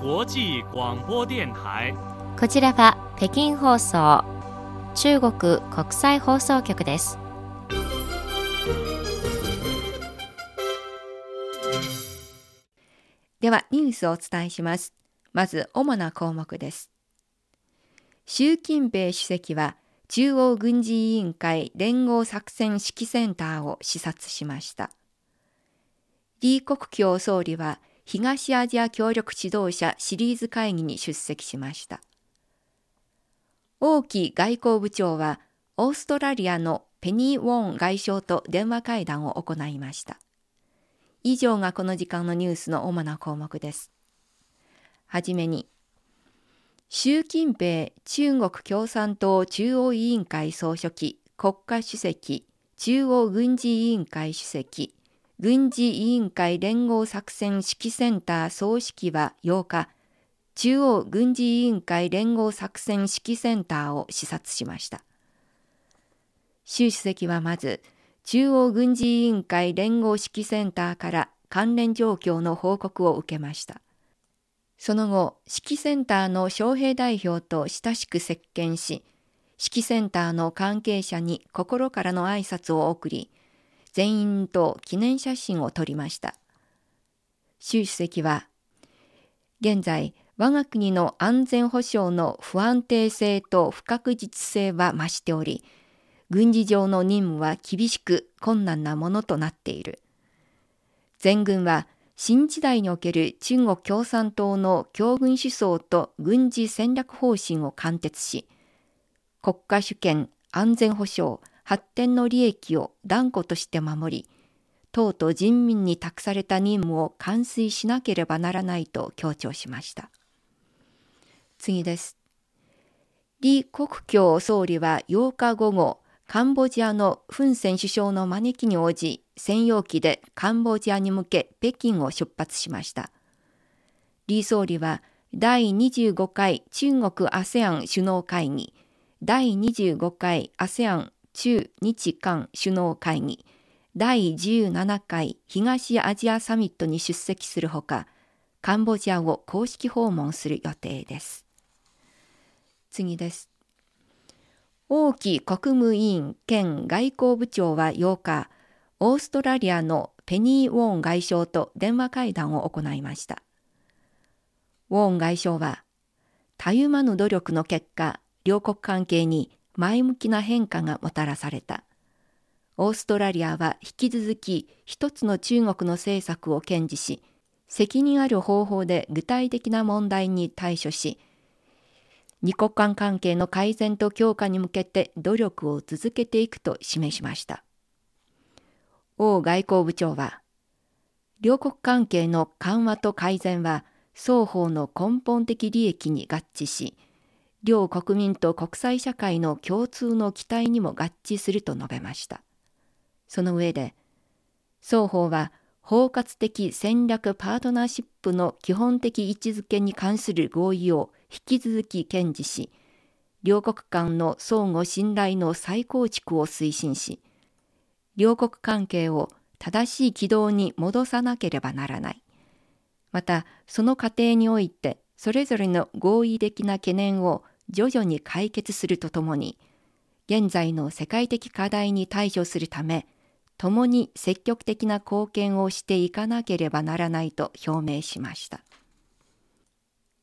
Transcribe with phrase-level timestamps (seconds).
[0.00, 1.92] 際广播電台。
[2.38, 4.24] こちらは北京放送
[4.94, 5.32] 中国
[5.72, 7.18] 国際放送局です。
[13.40, 14.92] ではニュースをお伝えします。
[15.32, 16.92] まず主な項目です。
[18.24, 24.92] 習近平主席は中央軍事委員会連合作戦指揮センターを視察しました。
[26.40, 27.80] 李克強総理は
[28.10, 32.00] 東アジア協力指導者シリーズ会議に出席しました。
[33.80, 35.40] 王毅外交部長は
[35.76, 40.18] オーストラリアのペニー・ウォーン外相と電話会談を行いました。
[41.22, 43.92] 以上がこの時間のニュースの主な項目です。
[45.04, 45.68] はじめに、
[46.88, 52.46] 習近平中国共産党中央委員会総書記、国家主席、
[52.78, 54.94] 中央軍事委員会主席、
[55.40, 59.88] 軍事委員会連合作戦指揮センター総指揮は8日、
[60.56, 65.04] 中央軍事委員会連合作戦指揮センターを視察しました。
[66.64, 67.80] 習主席はまず、
[68.24, 73.80] 中央軍事委員会連合指揮センターから関連状況の報告を受けました。
[74.76, 79.04] その後、指揮センターの招聘代表と親しく接見し、
[79.56, 83.30] 指揮センターの関係者に心からの挨拶を送り、
[83.92, 86.34] 全員と記念写真を撮りました。
[87.58, 88.48] 習主席は、
[89.60, 95.64] 現在、我が国の安全保障の不安定性と不確実性は増しており、
[96.30, 100.00] 軍事上の任務は厳しく困難なものとなっている。
[101.18, 108.46] 全軍は新時代における中国共産党の強軍思想と軍事戦略方針を貫徹し、
[109.42, 114.28] 国家主権、安全保障、発展の利益を断固として守り、
[114.90, 120.08] 党と人民に託された任務を完遂しなければならないと強調しました。
[121.58, 122.16] 次です。
[123.42, 133.10] 李克強総理は8日午後、カンボジアのフン・セン首相の招きに応じ、専用機でカンボジアに向け北京を出発しました。
[134.26, 135.02] 李総理は
[135.34, 138.72] 第25回中国 ASEAN 首脳会議、
[139.22, 141.10] 第25回 ASEAN
[141.40, 143.46] 中日韓首脳会議、
[143.94, 148.08] 第17回東アジアサミットに出席するほか、
[148.60, 151.46] カンボジアを公式訪問する予定です。
[152.90, 153.48] 次です。
[154.88, 158.50] 王毅国務委員兼外交部長は8日、
[158.98, 163.44] オーストラリアのペニー・ウォーン外相と電話会談を行いました。
[164.90, 165.84] ウォーン外相は、
[166.56, 171.84] たゆまぬ努力の結果、両国関係に前向きな変化がもたらされた。
[172.76, 177.22] オーストラリアは引き続き一つの中国の政策を堅持し、
[177.68, 181.20] 責任ある方法で具体的な問題に対処し、
[182.42, 187.62] 二国間関係の改善と強化に向けて努力を続けていくと示しました。
[189.16, 190.40] 王外交部長は、
[191.40, 196.96] 両国関係の緩和と改善は双方の根本的利益に合致し、
[197.64, 202.42] 両国民と国際社会の共通の期待にも合致すると述べました。
[203.26, 203.94] その上で、
[204.80, 205.52] 双方は
[205.82, 212.70] 包括的戦略パートナーシップの基本的位置づけに関する合意を引き続き堅持し、
[213.42, 217.20] 両国間の相互信頼の再構築を推進し、
[218.16, 222.22] 両国関係を正しい軌道に戻さなければならない。
[223.10, 229.58] また、その過程において、それぞれの合意的な懸念を徐々に解決するとともに、
[230.28, 233.06] 現在の世界的課題に対処するため、
[233.56, 238.60] 共に積極的な貢献をしていかなければならないと表明しました。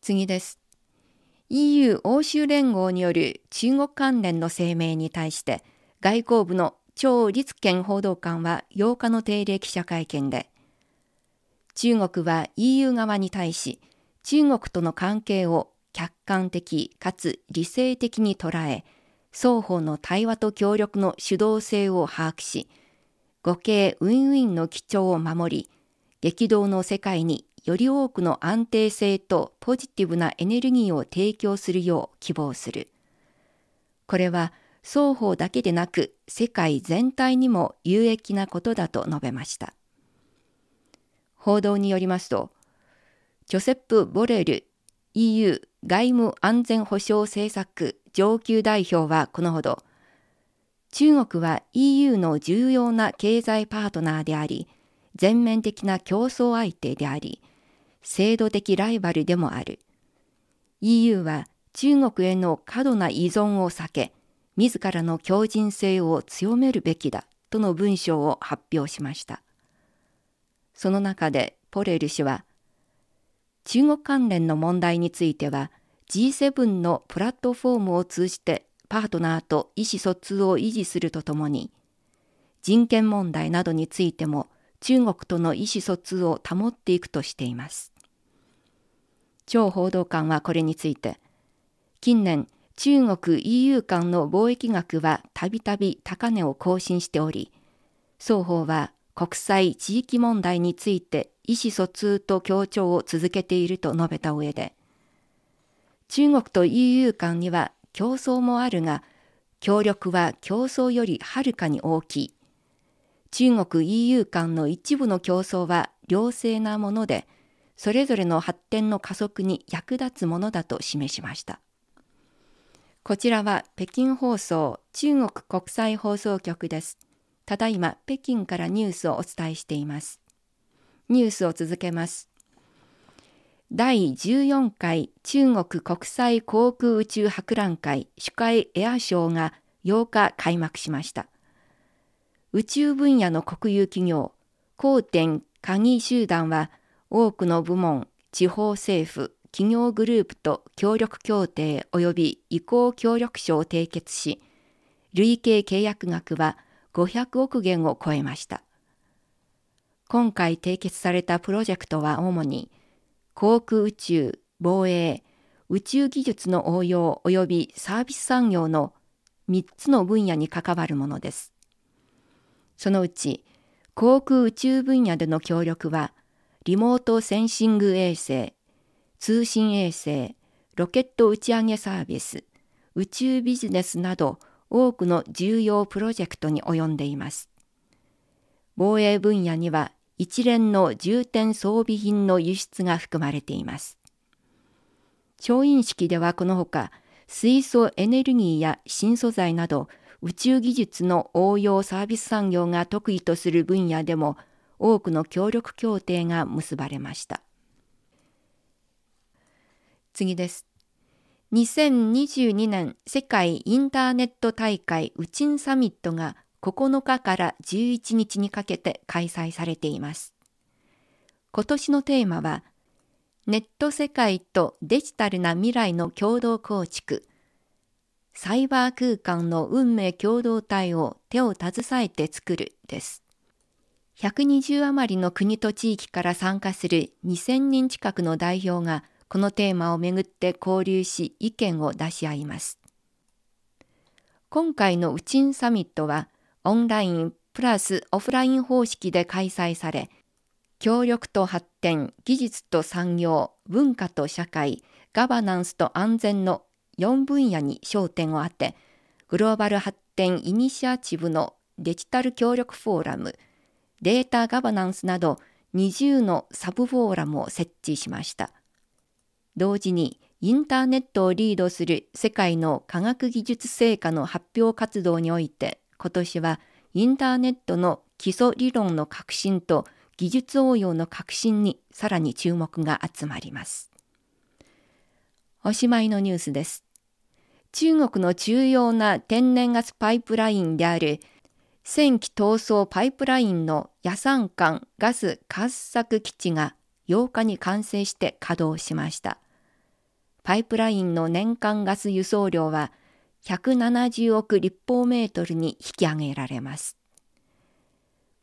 [0.02, 0.60] 次です。
[1.50, 5.64] EU 欧州連合による中国関連の声明に対して、
[6.02, 10.50] 外交部の張立憲報道官は8日の定例記者会見で、
[11.76, 13.82] 中国は EU 側に対し、
[14.24, 18.84] 中国との関係を客観的かつ理性的に捉え、
[19.32, 22.68] 双方の対話と協力の主導性を把握し、
[23.42, 25.70] 互恵ウィンウィンの基調を守り、
[26.20, 32.90] 激動の世界により多くの安定性とポジティブなエネルギーを提供するよう希望する。
[34.06, 34.52] これは
[34.82, 39.74] 双方だけでなく世界全体にも有益なことだと述べました。
[41.36, 42.52] 報道によりますと、
[43.48, 44.68] ジョセップ・ボレル
[45.18, 49.82] EU 外務安全保障政策上級代表はこのほど、
[50.92, 54.68] 中国は EU の重要な経済パートナーであり、
[55.16, 57.42] 全面的な競争相手であり、
[58.02, 59.80] 制度的ライバルでもある。
[60.82, 64.12] EU は中国への過度な依存を避け、
[64.58, 69.42] 自らの強靭性を強めるべきだとの文章を発表しました。
[70.74, 72.44] その中でポレル氏は、
[73.66, 75.72] 中国関連の問題については
[76.10, 81.72] G7 のプラットフォームを通じてパートナーと意思疎通を維持するとともに、
[82.62, 84.48] 人権問題などについても
[84.82, 87.92] 中国との意思疎通を保っていくとしています。
[89.48, 91.20] 張報道官はこれについて、
[92.02, 97.52] 近年、中国 EU 間の貿易額はたびたび高値を更新しており、
[98.20, 104.74] 双方は国際地域問題について意思疎通と協調を続けていると述べた上で、
[106.08, 109.04] 中国と EU 間には競争もあるが、
[109.60, 112.34] 協力は競争よりはるかに大きい。
[113.32, 117.28] 中国 EU 間の一部の競争は良性なもので、
[117.78, 121.60] それぞれの発展の加速に役立つものだと示しました。
[123.04, 126.98] こちらは北京放送中国国際放送局です。
[127.46, 130.20] ただいま北京からニュースをお伝えしています。
[131.10, 132.30] ニュースを続けます。
[133.72, 139.54] 第14回中国国際航空宇宙博覧会主会エアショーが
[139.84, 141.28] 8日開幕しました。
[142.54, 144.32] 宇宙分野の国有企業、
[144.78, 146.72] 高点鍵集団は
[147.10, 154.42] 多くの部門、地方政府、企業グループと協力協定及び移行協力書を締結し、
[155.14, 156.58] 累計契約額は
[156.94, 158.65] 500億元を超えました。
[160.08, 162.70] 今回締結されたプロジェクトは主に
[163.34, 165.24] 航空宇宙、防衛、
[165.68, 168.94] 宇宙技術の応用及びサービス産業の
[169.50, 171.52] 3つの分野に関わるものです。
[172.78, 173.44] そのうち
[173.96, 176.14] 航空宇宙分野での協力は
[176.66, 178.54] リモートセンシング衛星、
[179.18, 180.36] 通信衛星、
[180.76, 182.44] ロケット打ち上げサービス、
[182.94, 187.50] 宇宙ビジネスなど多くの重要プロジェクトに及んでいます。
[188.78, 193.98] 防衛分野には一連の重点装備品の輸出が含まれています。
[195.40, 196.92] 調印式ではこのほか
[197.28, 199.90] 水素エネルギーや新素材など
[200.22, 204.38] 宇宙技術の応用サービス産業が得意とする分野でも
[204.80, 207.42] 多くの協力協定が結ばれました。
[210.14, 210.66] 次です。
[211.54, 216.36] 2022年世界インターネット大会ウチンサミットが
[216.72, 220.34] 9日から11日にかけて開催されています。
[221.52, 222.64] 今年のテーマは、
[223.46, 227.28] ネット世界とデジタルな未来の共同構築、
[228.34, 233.24] サイバー空間の運命共同体を手を携えて作るです。
[234.18, 242.80] 120余りの国と地域から参加する2000人近くの代表がこのテーマをめぐって交流し意見を出し合います。
[244.50, 246.28] 今回のウチンサミットは
[246.68, 250.10] オンラインプラスオフライン方式で開催され、
[250.80, 256.64] 協力と発展、技術と産業、文化と社会、ガバナンスと安全の
[256.98, 258.76] 4分野に焦点を当て、
[259.28, 263.38] グローバル発展イニシアチブのデジタル協力フォーラム、
[264.02, 265.40] データガバナンスなど
[265.76, 268.52] 20のサブフォーラムを設置しました。
[269.56, 276.60] 同時にインターネットをリードする世界の科学技術成果の発表活動において今年は
[276.94, 279.86] インターネットの基礎理論の革新と
[280.18, 283.92] 技術応用の革新にさらに注目が集まります。
[285.64, 286.84] おしまいのニュースです。
[287.72, 291.20] 中国の重要な天然ガスパイプラインである
[291.84, 296.76] 戦機闘争パイプラインの野山間ガス掘削基地が
[297.10, 299.40] 8日に完成して稼働しました。
[300.44, 302.92] パイプラインの年間ガス輸送量は
[303.46, 306.98] 170億立方メートルに引き上げられます。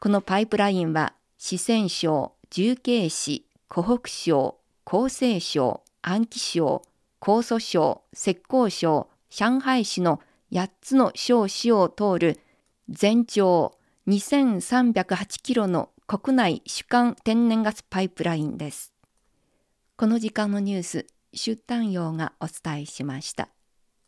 [0.00, 6.82] このパイプラインは四川省、重慶市、湖北省、江西省、安徽省、
[7.20, 10.20] 江蘇省、浙江省、上海市の
[10.52, 12.40] 8つの省市を通る
[12.88, 18.92] 全長2308キロの国内主管天然ガスパイプラインです。
[19.96, 23.48] この時間のニュース、出丹陽がお伝えしました。